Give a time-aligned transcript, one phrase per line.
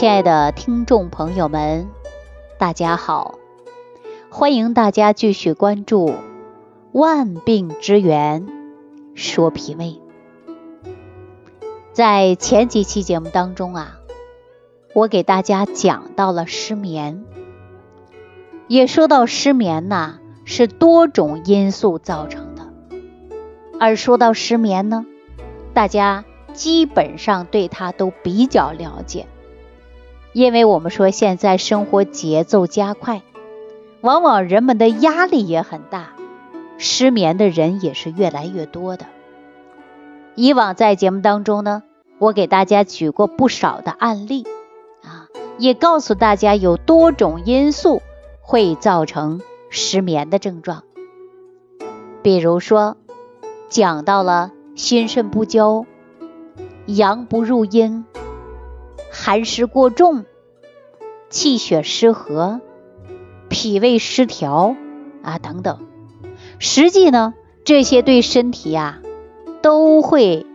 [0.00, 1.86] 亲爱的听众朋友们，
[2.56, 3.34] 大家好！
[4.30, 6.08] 欢迎大家继续关注
[6.92, 8.46] 《万病之源
[9.14, 10.00] 说脾胃》。
[11.92, 13.98] 在前几期节目当中啊，
[14.94, 17.22] 我给大家讲到了失眠，
[18.68, 22.62] 也说到失眠呐是多种因素造成的，
[23.78, 25.04] 而说到失眠呢，
[25.74, 29.26] 大家基本上对它都比较了解。
[30.32, 33.22] 因为我们说现在生活节奏加快，
[34.00, 36.12] 往往人们的压力也很大，
[36.78, 39.06] 失眠的人也是越来越多的。
[40.36, 41.82] 以往在节目当中呢，
[42.18, 44.44] 我给大家举过不少的案例
[45.02, 45.26] 啊，
[45.58, 48.00] 也告诉大家有多种因素
[48.40, 50.84] 会造成失眠的症状。
[52.22, 52.96] 比如说，
[53.68, 55.86] 讲到了心肾不交、
[56.86, 58.04] 阳不入阴。
[59.10, 60.24] 寒湿过重、
[61.28, 62.60] 气血失和、
[63.48, 64.76] 脾胃失调
[65.22, 65.80] 啊等等，
[66.58, 67.34] 实际呢，
[67.64, 69.00] 这些对身体呀
[69.62, 70.46] 都会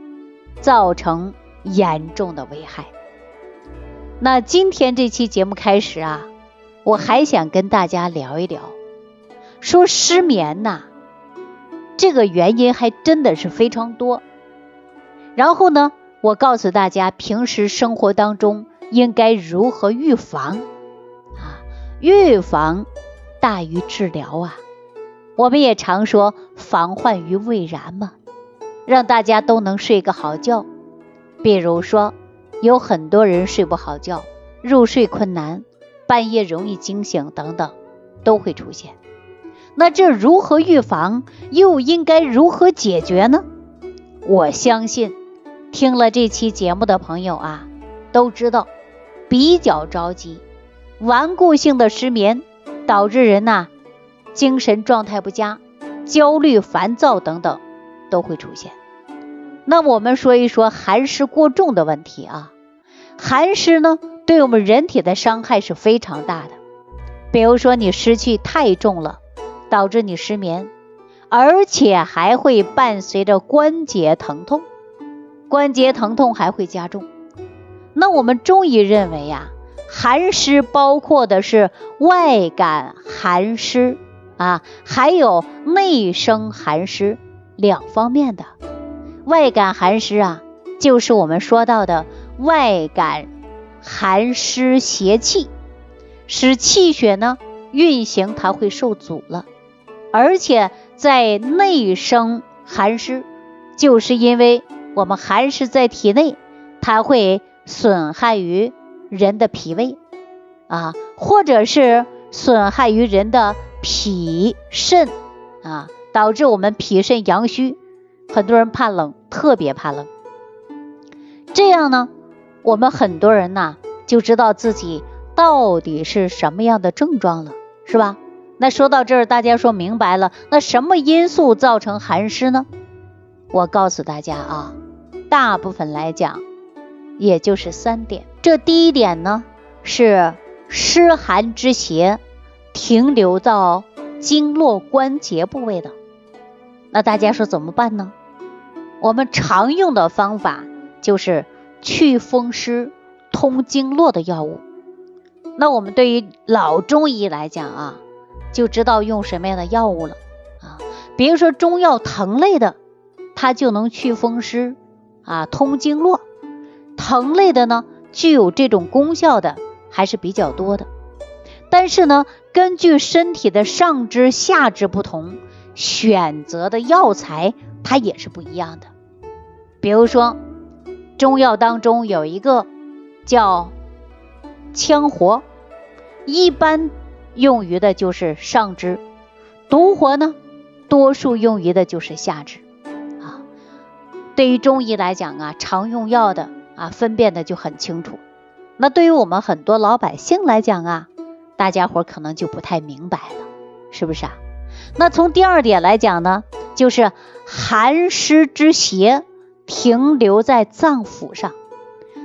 [0.61, 2.85] 造成严重的危害。
[4.19, 6.25] 那今天这期节目开始啊，
[6.83, 8.61] 我还想跟大家聊一聊，
[9.59, 10.83] 说失眠呐，
[11.97, 14.22] 这个原因还真的是非常多。
[15.35, 15.91] 然后呢？
[16.25, 20.57] 我告诉大家，平时生活当中应该如何预防
[21.37, 21.61] 啊？
[21.99, 22.87] 预防
[23.39, 24.55] 大于治疗啊！
[25.35, 28.13] 我们也常说防患于未然嘛，
[28.87, 30.65] 让大家都能睡个好觉。
[31.43, 32.15] 比如说，
[32.59, 34.23] 有很多人睡不好觉，
[34.63, 35.63] 入睡困难，
[36.07, 37.69] 半夜容易惊醒等等，
[38.23, 38.93] 都会出现。
[39.75, 41.21] 那这如何预防？
[41.51, 43.43] 又应该如何解决呢？
[44.25, 45.13] 我相信。
[45.71, 47.67] 听了这期节目的朋友啊，
[48.11, 48.67] 都知道
[49.27, 50.39] 比较着急，
[50.99, 52.41] 顽固性的失眠
[52.88, 53.67] 导致人呐
[54.34, 55.59] 精神状态不佳、
[56.06, 57.59] 焦虑、烦躁等等
[58.09, 58.72] 都会出现。
[59.66, 62.51] 那我们说一说寒湿过重的问题啊，
[63.18, 66.51] 寒湿呢对我们人体的伤害是非常大的。
[67.31, 69.19] 比如说你湿气太重了，
[69.69, 70.69] 导致你失眠，
[71.28, 74.62] 而且还会伴随着关节疼痛。
[75.50, 77.06] 关节疼痛还会加重。
[77.94, 79.50] 那我们中医认为呀，
[79.89, 83.97] 寒湿包括的是外感寒湿
[84.38, 87.17] 啊，还有内生寒湿
[87.56, 88.45] 两方面的。
[89.23, 90.41] 外感寒湿啊，
[90.79, 92.06] 就是我们说到的
[92.38, 93.27] 外感
[93.81, 95.47] 寒湿邪气，
[96.27, 97.38] 使气血呢
[97.72, 99.45] 运行它会受阻了。
[100.12, 103.23] 而且在内生寒湿，
[103.77, 104.63] 就是因为。
[104.95, 106.38] 我们寒湿在体内，
[106.81, 108.72] 它会损害于
[109.09, 109.97] 人的脾胃
[110.67, 115.09] 啊，或者是损害于人的脾肾
[115.63, 117.78] 啊，导致我们脾肾阳虚。
[118.33, 120.07] 很多人怕冷，特别怕冷。
[121.53, 122.07] 这样呢，
[122.63, 123.75] 我们很多人呐
[124.07, 125.03] 就知道自己
[125.35, 127.51] 到底是什么样的症状了，
[127.85, 128.16] 是吧？
[128.57, 132.66] 那说到这儿，大家说明白了，那什么因素造成寒湿呢？
[133.51, 134.73] 我告诉大家啊。
[135.30, 136.41] 大部分来讲，
[137.18, 138.25] 也就是三点。
[138.41, 139.44] 这第一点呢，
[139.84, 140.34] 是
[140.68, 142.19] 湿寒之邪
[142.74, 143.84] 停留到
[144.19, 145.91] 经络关节部位的。
[146.91, 148.12] 那大家说怎么办呢？
[149.02, 150.63] 我们常用的方法
[151.02, 151.46] 就是
[151.81, 152.92] 祛风湿、
[153.31, 154.59] 通经络的药物。
[155.57, 157.96] 那我们对于老中医来讲啊，
[158.52, 160.16] 就知道用什么样的药物了
[160.62, 160.78] 啊。
[161.18, 162.75] 比如说中药藤类的，
[163.36, 164.75] 它就能祛风湿。
[165.25, 166.22] 啊，通经络，
[166.96, 169.58] 藤类的呢，具有这种功效的
[169.90, 170.88] 还是比较多的。
[171.69, 175.38] 但是呢，根据身体的上肢、下肢不同，
[175.74, 177.53] 选择的药材
[177.84, 178.88] 它也是不一样的。
[179.81, 180.38] 比如说，
[181.18, 182.66] 中药当中有一个
[183.25, 183.71] 叫
[184.74, 185.42] 羌活，
[186.25, 186.89] 一般
[187.33, 188.98] 用于的就是上肢；
[189.69, 190.33] 独活呢，
[190.88, 192.60] 多数用于的就是下肢。
[194.35, 198.19] 对于中医来讲啊，常用药的啊，分辨的就很清楚。
[198.75, 201.07] 那对于我们很多老百姓来讲啊，
[201.55, 203.45] 大家伙可能就不太明白了，
[203.91, 204.33] 是不是啊？
[204.97, 206.43] 那从第二点来讲呢，
[206.75, 207.13] 就是
[207.45, 209.23] 寒湿之邪
[209.65, 211.53] 停留在脏腑上，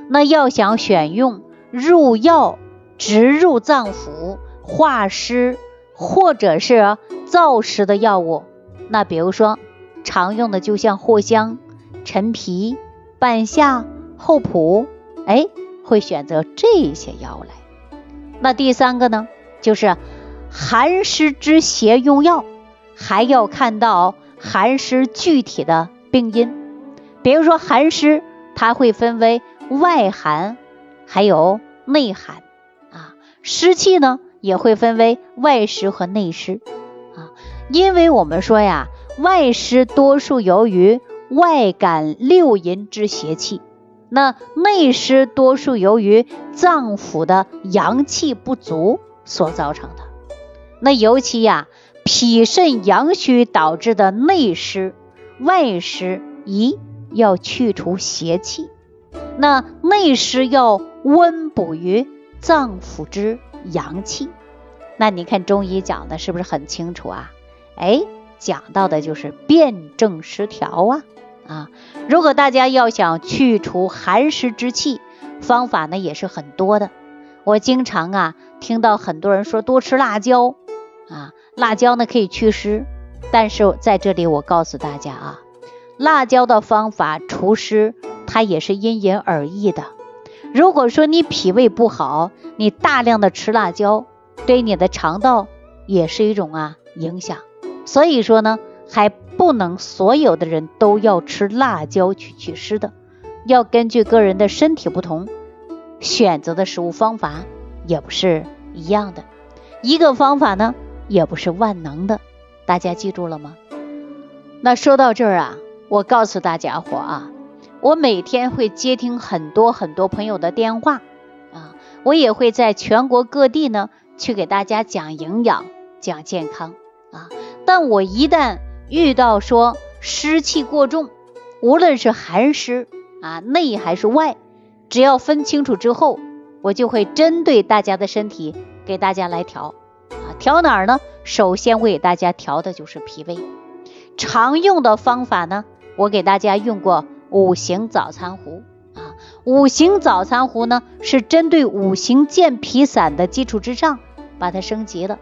[0.08, 2.58] 那要想选用入药
[2.98, 5.56] 直入脏腑化湿
[5.94, 6.98] 或者是
[7.28, 8.42] 燥湿的药物，
[8.88, 9.60] 那比如说
[10.02, 11.58] 常用的就像藿香。
[12.04, 12.76] 陈皮、
[13.18, 13.84] 半夏、
[14.16, 14.86] 厚朴，
[15.26, 15.46] 哎，
[15.84, 17.54] 会选择这些药来。
[18.40, 19.28] 那第三个呢，
[19.60, 19.96] 就是
[20.50, 22.44] 寒湿之邪用药，
[22.96, 26.54] 还要看到寒湿具体的病因。
[27.22, 28.22] 比如说寒湿，
[28.54, 30.56] 它会分为外寒，
[31.06, 32.36] 还有内寒
[32.90, 33.14] 啊。
[33.42, 36.60] 湿气呢，也会分为外湿和内湿
[37.14, 37.30] 啊。
[37.70, 38.88] 因为我们说呀，
[39.18, 41.00] 外湿多数由于
[41.30, 43.60] 外感六淫之邪气。
[44.08, 50.02] 那内湿多数由于脏腑的阳气不足所造成的，
[50.80, 51.68] 那尤其呀，
[52.04, 54.94] 脾肾阳虚导致的内湿、
[55.38, 56.76] 外湿，一
[57.12, 58.68] 要去除邪气。
[59.38, 62.08] 那内湿要温补于
[62.40, 64.28] 脏腑之阳气。
[64.96, 67.30] 那你看中医讲的是不是很清楚啊？
[67.76, 68.02] 哎，
[68.40, 71.04] 讲到的就是辩证失调啊。
[71.50, 71.66] 啊，
[72.08, 75.00] 如果大家要想去除寒湿之气，
[75.40, 76.90] 方法呢也是很多的。
[77.42, 80.54] 我经常啊听到很多人说多吃辣椒
[81.08, 82.86] 啊，辣椒呢可以祛湿，
[83.32, 85.40] 但是在这里我告诉大家啊，
[85.98, 87.96] 辣椒的方法除湿，
[88.28, 89.82] 它也是因人而异的。
[90.54, 94.06] 如果说你脾胃不好，你大量的吃辣椒，
[94.46, 95.48] 对你的肠道
[95.86, 97.38] 也是一种啊影响。
[97.84, 98.60] 所以说呢。
[98.92, 99.08] 还
[99.40, 102.92] 不能所有的人都要吃辣椒去祛湿的，
[103.46, 105.28] 要根据个人的身体不同，
[105.98, 107.46] 选择的食物方法
[107.86, 108.44] 也不是
[108.74, 109.24] 一样的。
[109.80, 110.74] 一个方法呢，
[111.08, 112.20] 也不是万能的，
[112.66, 113.56] 大家记住了吗？
[114.60, 115.56] 那说到这儿啊，
[115.88, 117.30] 我告诉大家伙啊，
[117.80, 121.00] 我每天会接听很多很多朋友的电话
[121.54, 123.88] 啊，我也会在全国各地呢
[124.18, 125.64] 去给大家讲营养、
[125.98, 126.74] 讲健康
[127.10, 127.30] 啊，
[127.64, 128.58] 但我一旦
[128.90, 131.10] 遇到说湿气过重，
[131.62, 132.88] 无论是寒湿
[133.22, 134.36] 啊内还是外，
[134.88, 136.18] 只要分清楚之后，
[136.60, 138.52] 我就会针对大家的身体
[138.84, 139.76] 给大家来调
[140.10, 140.98] 啊调哪儿呢？
[141.22, 143.38] 首先我给大家调的就是脾胃，
[144.16, 145.64] 常用的方法呢，
[145.94, 148.64] 我给大家用过五行早餐壶
[148.94, 149.14] 啊，
[149.44, 154.00] 五行早餐壶呢是针对五行健脾散的基础之上
[154.40, 155.20] 把它升级了，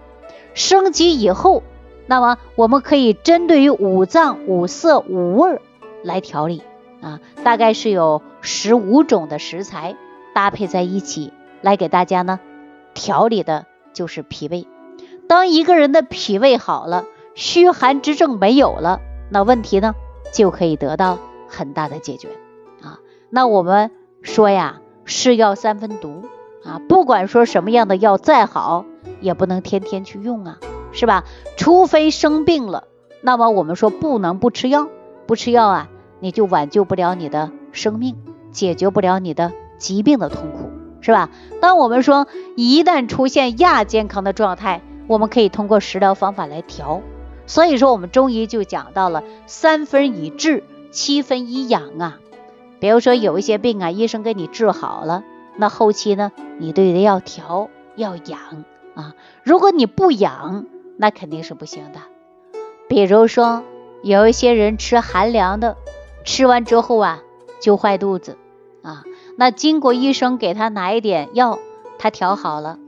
[0.55, 1.63] 升级以后。
[2.09, 5.61] 那么我们可以针对于五脏、五色、五味
[6.03, 6.63] 来调理
[7.03, 9.95] 啊，大概是有十五种的食材
[10.35, 12.41] 搭配在一起来给大家呢
[12.95, 14.67] 调理的，就是脾胃。
[15.29, 19.01] 当一个人的脾胃好了，虚寒之症没有了，
[19.31, 19.95] 那问题呢
[20.33, 22.29] 就可以得到很大的解决
[22.83, 23.01] 啊。
[23.29, 23.91] 那我们
[24.23, 26.23] 说呀，是药三分毒
[26.65, 28.87] 啊，不管说什么样的药再好，
[29.21, 30.59] 也不能天天去用啊。
[30.93, 31.25] 是吧？
[31.57, 32.85] 除非生病了，
[33.21, 34.89] 那么我们说不能不吃药，
[35.27, 35.89] 不吃药啊，
[36.21, 38.17] 你就挽救不了你的生命，
[38.51, 40.71] 解决不了你的疾病的痛苦，
[41.01, 41.31] 是吧？
[41.61, 42.27] 当我们说
[42.57, 47.03] 一旦出现亚健康的状态，我们可以通过食疗方法来调。
[47.47, 52.19] 所以说，我们中医就讲到了三分以治，七分以养啊。
[52.79, 55.25] 比如说有一些病啊，医生给你治好了，
[55.57, 58.39] 那后期呢，你对的要调要养
[58.95, 59.15] 啊。
[59.43, 60.67] 如果你不养，
[60.99, 62.01] 那肯定是不行的。
[62.89, 63.63] 比如说，
[64.03, 65.77] 有一些人吃寒凉的，
[66.25, 67.23] 吃完之后啊
[67.61, 68.37] 就坏肚子
[68.83, 69.05] 啊。
[69.37, 71.59] 那经过医生给他拿一点药，
[71.99, 72.79] 他调好了。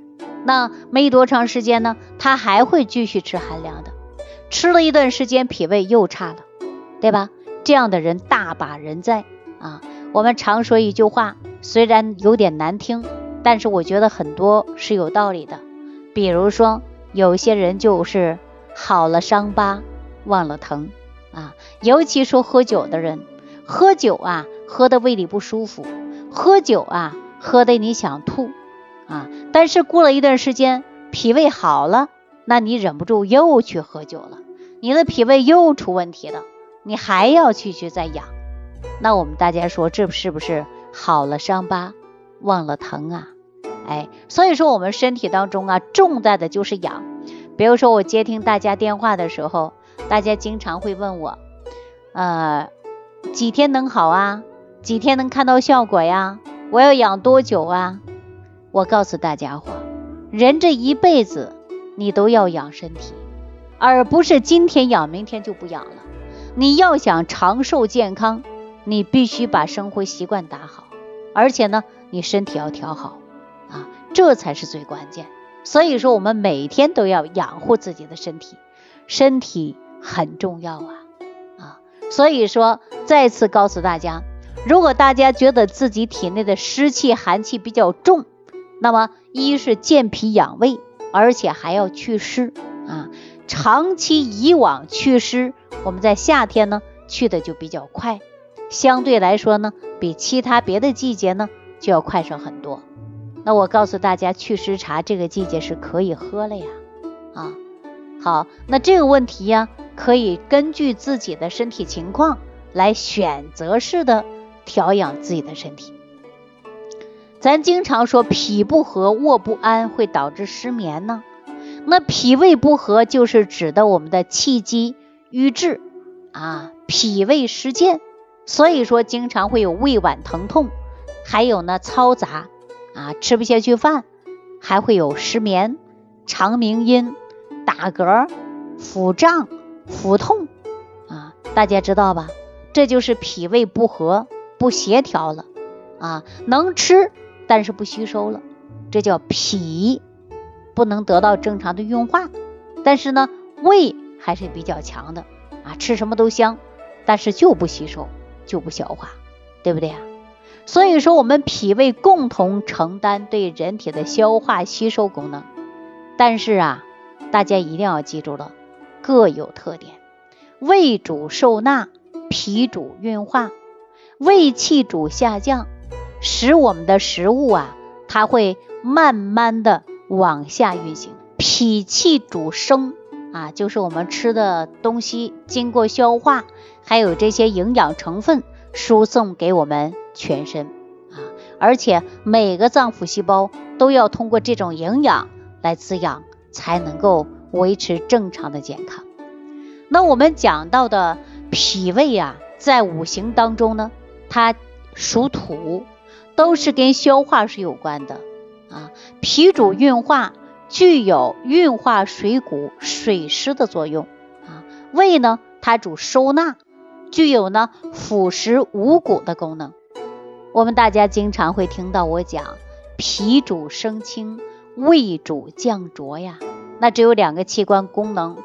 [0.44, 3.92] 那没多长时间呢，他还会继续吃寒凉的，
[4.50, 6.38] 吃了一段时间脾胃又差了，
[7.00, 7.30] 对吧？
[7.62, 9.24] 这样的人大把人在
[9.60, 9.80] 啊。
[10.12, 13.04] 我们常说一句话，虽然有点难听，
[13.44, 15.60] 但是我觉得很多是有道理的。
[16.14, 16.82] 比如说。
[17.12, 18.38] 有些人就是
[18.74, 19.82] 好了伤疤
[20.24, 20.90] 忘了疼
[21.32, 23.20] 啊，尤其说喝酒的人，
[23.66, 25.84] 喝酒啊喝的胃里不舒服，
[26.30, 28.50] 喝酒啊喝的你想吐
[29.08, 32.08] 啊，但是过了一段时间脾胃好了，
[32.44, 34.38] 那你忍不住又去喝酒了，
[34.80, 36.42] 你的脾胃又出问题了，
[36.84, 38.26] 你还要继续再养，
[39.00, 41.92] 那我们大家说这是不是好了伤疤
[42.40, 43.28] 忘了疼啊？
[43.90, 47.02] 哎，所以说我们身体当中啊，重在的就是养。
[47.56, 49.72] 比如说我接听大家电话的时候，
[50.08, 51.38] 大家经常会问我，
[52.12, 52.68] 呃，
[53.32, 54.44] 几天能好啊？
[54.80, 56.38] 几天能看到效果呀？
[56.70, 57.98] 我要养多久啊？
[58.70, 59.72] 我告诉大家伙，
[60.30, 61.56] 人这一辈子
[61.96, 63.12] 你都要养身体，
[63.80, 65.96] 而不是今天养明天就不养了。
[66.54, 68.44] 你要想长寿健康，
[68.84, 70.84] 你必须把生活习惯打好，
[71.34, 73.19] 而且呢，你身体要调好。
[74.12, 75.26] 这才是最关键，
[75.64, 78.56] 所以说我们每天都要养护自己的身体，
[79.06, 80.94] 身体很重要啊
[81.58, 81.78] 啊！
[82.10, 84.22] 所以说再次告诉大家，
[84.66, 88.24] 如果大家觉得自己体内的湿气、寒气比较重，
[88.80, 90.80] 那么一是健脾养胃，
[91.12, 92.52] 而且还要祛湿
[92.88, 93.08] 啊。
[93.46, 98.20] 长期以往祛湿，我们在夏天呢去的就比较快，
[98.70, 101.48] 相对来说呢，比其他别的季节呢
[101.80, 102.82] 就要快上很多。
[103.44, 106.66] 那我告诉大家，祛湿茶这个季节是可以喝了呀。
[107.34, 107.52] 啊，
[108.22, 112.38] 好，那这个问题呀，可以根据自己的身体情况
[112.72, 114.24] 来选择式的
[114.64, 115.92] 调养自己的身体。
[117.38, 121.22] 咱经常说脾不和、卧不安会导致失眠呢。
[121.86, 124.94] 那脾胃不和就是指的我们的气机
[125.30, 125.80] 瘀滞
[126.32, 128.00] 啊，脾胃失健，
[128.44, 130.68] 所以说经常会有胃脘疼痛，
[131.24, 132.48] 还有呢嘈杂
[132.94, 134.04] 啊，吃不下去饭，
[134.60, 135.78] 还会有失眠、
[136.26, 137.14] 肠鸣音、
[137.66, 138.28] 打嗝、
[138.78, 139.48] 腹胀、
[139.86, 140.48] 腹痛
[141.08, 142.28] 啊，大家知道吧？
[142.72, 144.26] 这就是脾胃不和、
[144.58, 145.44] 不协调了
[145.98, 147.10] 啊，能吃
[147.46, 148.40] 但是不吸收了，
[148.90, 150.02] 这叫脾。
[150.72, 152.30] 不能得到正常的运化，
[152.84, 153.28] 但是呢，
[153.60, 155.26] 胃还是比较强的
[155.62, 156.58] 啊，吃什么都香，
[157.04, 158.08] 但是就不吸收，
[158.46, 159.10] 就不消化，
[159.62, 159.98] 对不对啊？
[160.66, 165.42] 所以说，我们脾胃共同承担对人体的消化吸收功能，
[166.16, 166.84] 但是啊，
[167.30, 168.52] 大家一定要记住了，
[169.02, 169.94] 各有特点。
[170.58, 171.88] 胃主受纳，
[172.28, 173.50] 脾主运化，
[174.18, 175.66] 胃气主下降，
[176.20, 177.76] 使我们的食物啊，
[178.08, 179.82] 它会慢慢的。
[180.08, 182.94] 往下运行，脾气主升
[183.32, 186.42] 啊，就是我们吃的东西经过消化，
[186.84, 190.66] 还有这些营养成分输送给我们全身
[191.10, 191.18] 啊，
[191.58, 195.28] 而且每个脏腑细胞都要通过这种营养
[195.62, 199.04] 来滋养，才能够维持正常的健康。
[199.88, 201.18] 那我们讲到的
[201.50, 203.90] 脾胃啊，在五行当中呢，
[204.28, 204.54] 它
[204.94, 205.84] 属土，
[206.36, 208.20] 都是跟消化是有关的。
[208.70, 210.32] 啊，脾主运化，
[210.68, 214.06] 具有运化水谷、水湿的作用。
[214.46, 214.62] 啊，
[214.92, 216.56] 胃呢，它主收纳，
[217.10, 219.72] 具有呢腐蚀五谷的功能。
[220.52, 222.56] 我们大家经常会听到我讲，
[222.96, 224.40] 脾主升清，
[224.74, 226.40] 胃主降浊呀。
[226.80, 228.36] 那只有两个器官功能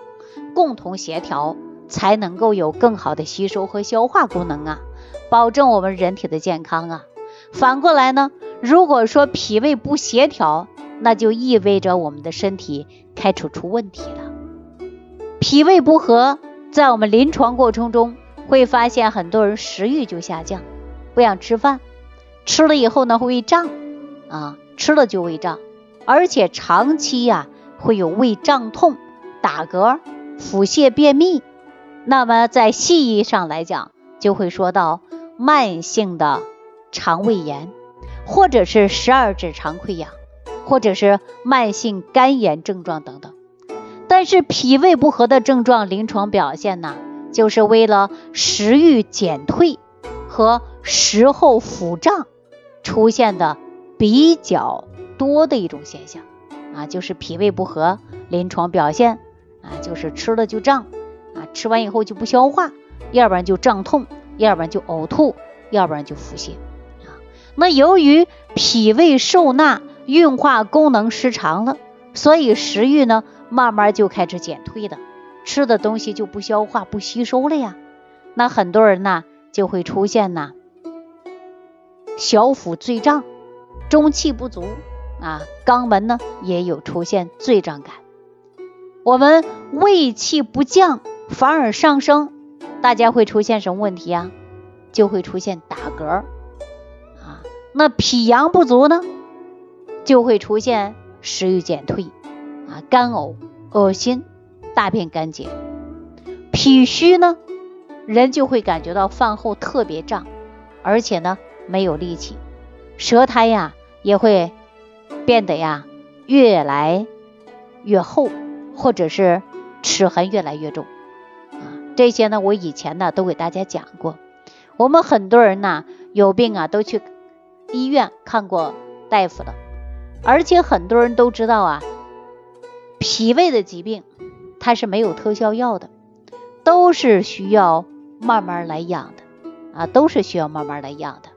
[0.53, 1.55] 共同协调，
[1.87, 4.81] 才能够有更好的吸收和消化功能啊，
[5.31, 7.05] 保证我们人体的健康啊。
[7.51, 8.31] 反过来呢？
[8.61, 10.67] 如果说脾胃不协调，
[10.99, 12.85] 那就意味着我们的身体
[13.15, 14.31] 开始出问题了。
[15.39, 16.37] 脾胃不和，
[16.71, 18.15] 在我们临床过程中
[18.47, 20.61] 会发现很多人食欲就下降，
[21.13, 21.79] 不想吃饭，
[22.45, 23.69] 吃了以后呢会胃胀
[24.29, 25.59] 啊，吃了就胃胀，
[26.05, 27.47] 而且长期呀
[27.77, 28.95] 会有胃胀痛、
[29.41, 29.99] 打嗝、
[30.39, 31.41] 腹泻、便秘。
[32.05, 35.01] 那么在西医上来讲，就会说到
[35.37, 36.41] 慢性的
[36.91, 37.69] 肠胃炎。
[38.27, 40.09] 或者是十二指肠溃疡，
[40.65, 43.35] 或者是慢性肝炎症状等等。
[44.07, 46.95] 但是脾胃不和的症状临床表现呢，
[47.31, 49.77] 就是为了食欲减退
[50.27, 52.25] 和食后腹胀
[52.85, 53.57] 出现的
[53.97, 54.85] 比较
[55.17, 56.21] 多的一种现象
[56.75, 57.99] 啊，就是脾胃不和
[58.29, 59.19] 临床表现
[59.63, 60.85] 啊，就是吃了就胀
[61.33, 62.71] 啊，吃完以后就不消化，
[63.11, 64.05] 要不然就胀痛，
[64.37, 65.35] 要不然就呕吐，
[65.71, 66.51] 要不然就腹泻。
[66.51, 67.17] 啊
[67.55, 71.77] 那由于脾胃受纳运化功能失常了，
[72.13, 74.99] 所以食欲呢慢慢就开始减退的，
[75.43, 77.75] 吃的东西就不消化不吸收了呀。
[78.35, 80.51] 那很多人呢就会出现呢
[82.17, 83.23] 小腹坠胀、
[83.89, 84.63] 中气不足
[85.21, 87.93] 啊，肛门呢也有出现坠胀感。
[89.03, 92.31] 我们胃气不降反而上升，
[92.81, 94.31] 大家会出现什么问题啊？
[94.91, 97.43] 就会出现打嗝啊。
[97.73, 99.01] 那脾阳不足呢，
[100.05, 102.05] 就会出现食欲减退
[102.69, 103.35] 啊，干呕、
[103.71, 104.23] 恶心、
[104.73, 105.49] 大便干结。
[106.51, 107.37] 脾虚呢，
[108.05, 110.25] 人就会感觉到饭后特别胀，
[110.81, 112.35] 而且呢没有力气，
[112.97, 114.51] 舌苔呀也会
[115.25, 115.85] 变得呀
[116.25, 117.05] 越来
[117.83, 118.29] 越厚，
[118.75, 119.41] 或者是
[119.81, 120.85] 齿痕越来越重
[121.51, 121.95] 啊。
[121.95, 124.17] 这些呢，我以前呢都给大家讲过。
[124.77, 127.01] 我们很多人呢有病啊都去。
[127.71, 128.73] 医院看过
[129.09, 129.53] 大夫了，
[130.23, 131.81] 而且很多人都知道啊，
[132.99, 134.03] 脾胃的疾病
[134.59, 135.89] 它是没有特效药的，
[136.63, 137.83] 都是需要
[138.21, 141.29] 慢慢来养的啊，都是需要慢慢来养的。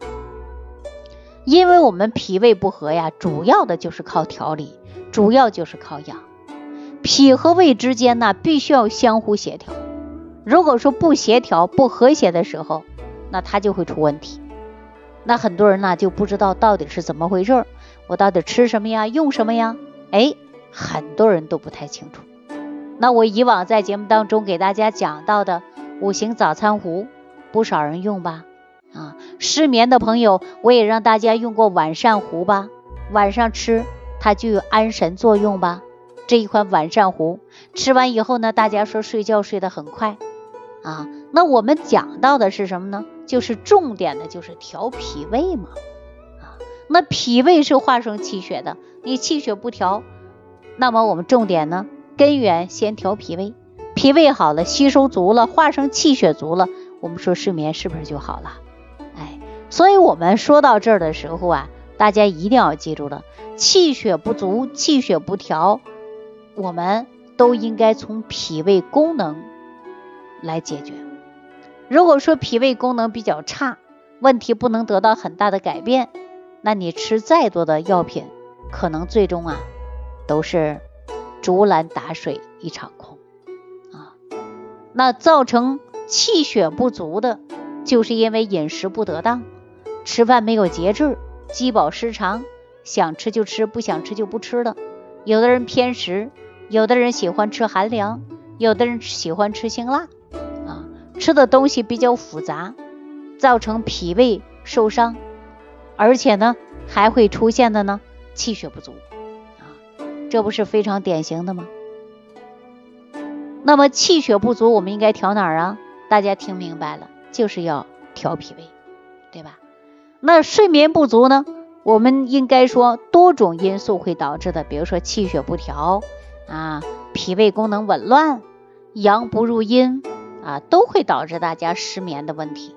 [1.49, 4.75] 因为我们脾胃不和呀，主要的就是靠调理，
[5.11, 6.19] 主要就是靠养。
[7.01, 9.73] 脾和胃之间呢，必须要相互协调。
[10.45, 12.83] 如果说不协调、不和谐的时候，
[13.31, 14.43] 那它就会出问题。
[15.25, 17.67] 那很多人呢就不知道到底是怎么回事儿，
[18.09, 19.75] 我到底吃什么呀，用什么呀？
[20.11, 20.35] 哎，
[20.71, 22.21] 很多人都不太清楚。
[22.99, 25.63] 那我以往在节目当中给大家讲到的
[26.03, 27.07] 五行早餐壶，
[27.53, 28.45] 不少人用吧？
[29.39, 32.69] 失眠的朋友，我也让大家用过晚膳壶吧？
[33.13, 33.85] 晚上吃
[34.21, 35.83] 它就有安神作用吧？
[36.27, 37.39] 这一款晚膳壶
[37.73, 40.19] 吃完以后呢，大家说睡觉睡得很快
[40.83, 41.09] 啊。
[41.33, 43.05] 那我们讲到的是什么呢？
[43.27, 45.69] 就是重点的就是调脾胃嘛。
[46.41, 50.03] 啊，那脾胃是化生气血的，你气血不调，
[50.77, 51.87] 那么我们重点呢？
[52.17, 53.55] 根源先调脾胃，
[53.95, 56.67] 脾胃好了，吸收足了，化生气血足了，
[57.01, 58.61] 我们说睡眠是不是就好了？
[59.71, 63.23] 所以我们说到这儿的时候啊，大家一定要记住了，
[63.57, 65.81] 气血不足、气血不调，
[66.55, 67.07] 我们
[67.37, 69.37] 都应该从脾胃功能
[70.43, 70.93] 来解决。
[71.89, 73.79] 如果说脾胃功能比较差，
[74.21, 76.09] 问题不能得到很大的改变，
[76.63, 78.25] 那你吃再多的药品，
[78.71, 79.57] 可能最终啊
[80.27, 80.81] 都是。
[81.41, 83.17] 竹篮打水一场空
[83.93, 84.19] 啊！
[84.93, 87.39] 那造成气血不足的，
[87.85, 89.45] 就是因为饮食不得当，
[90.09, 91.19] 吃饭没有节制，
[91.53, 92.43] 饥饱失常，
[92.83, 94.75] 想吃就吃，不想吃就不吃的。
[95.25, 96.31] 有的人偏食，
[96.71, 98.23] 有的人喜欢吃寒凉，
[98.57, 100.09] 有的人喜欢吃辛辣
[100.67, 100.87] 啊，
[101.21, 102.75] 吃的东西比较复杂，
[103.39, 105.15] 造成脾胃受伤，
[105.95, 108.01] 而且呢还会出现的呢
[108.33, 108.93] 气血不足。
[109.59, 109.69] 啊
[110.31, 111.67] 这不是非常典型的吗？
[113.63, 115.79] 那么气血不足，我们应该调哪儿啊？
[116.09, 117.85] 大家听明白了，就是要
[118.15, 118.65] 调脾胃，
[119.31, 119.59] 对吧？
[120.21, 121.45] 那睡眠不足呢？
[121.85, 126.03] 我们应该说多种因素会导致的，比如说气血不调
[126.49, 126.83] 啊，
[127.13, 128.43] 脾胃功能紊乱，
[128.93, 130.03] 阳不入阴
[130.45, 132.75] 啊，都会导致大家失眠的问题。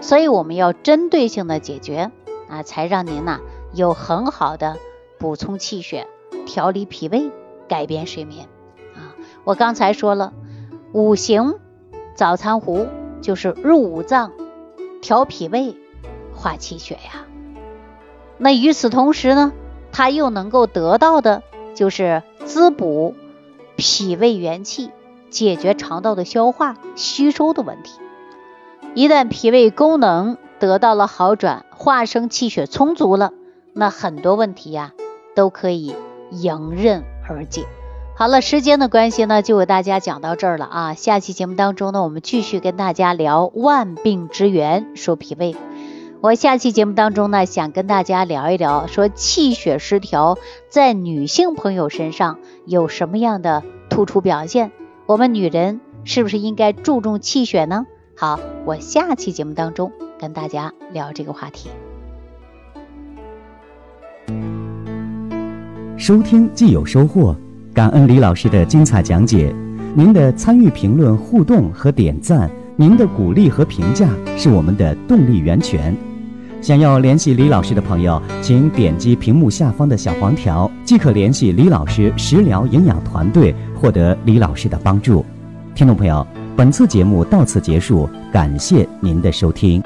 [0.00, 2.10] 所以我们要针对性的解决
[2.48, 3.40] 啊，才让您呐
[3.72, 4.76] 有很好的
[5.18, 6.06] 补充气血。
[6.46, 7.32] 调理脾胃，
[7.66, 8.46] 改变睡眠
[8.94, 9.18] 啊！
[9.42, 10.32] 我刚才说了，
[10.92, 11.54] 五行
[12.14, 12.86] 早餐壶
[13.20, 14.32] 就是入五脏、
[15.02, 15.76] 调脾胃、
[16.46, 17.26] 化气血呀。
[18.38, 19.52] 那与此同时呢，
[19.90, 21.42] 它又能够得到的
[21.74, 23.16] 就是滋补
[23.74, 24.92] 脾胃元气，
[25.28, 27.98] 解决肠道的消化吸收的问题。
[28.94, 33.32] 一旦脾胃功能得到了好转，化生气血充足了，
[33.72, 34.92] 那很多问题呀
[35.34, 35.96] 都可以。
[36.32, 37.64] 迎刃而解。
[38.16, 40.94] 好了，时间的关系呢，就为大家讲到这儿了啊。
[40.94, 45.54] 下期节目当中呢，我们继续跟大家聊万病之源，说脾胃。
[46.22, 50.38] 我下期节目当中呢，想跟大家聊一聊，说气血失调
[50.70, 54.72] 在女性朋友身上有什么样的突出表现？
[55.04, 57.86] 我们女人是不是应该注重气血呢？
[58.16, 61.68] 好，我下期节目当中跟大家聊这个话题。
[65.98, 67.36] 收听既有收获，
[67.74, 69.54] 感恩李老师的精彩讲解。
[69.94, 75.96] 您的参与、评论、互动和点赞，您的鼓励和评价是我们的动力源泉。
[76.60, 85.24] 想要联系李老师的朋友，请点击屏幕下方的小黄条，即可联系李老师食疗营养团队，获得李老师的帮助。
[85.74, 89.82] 听众朋友，本次节目到此结束，感谢您的收听。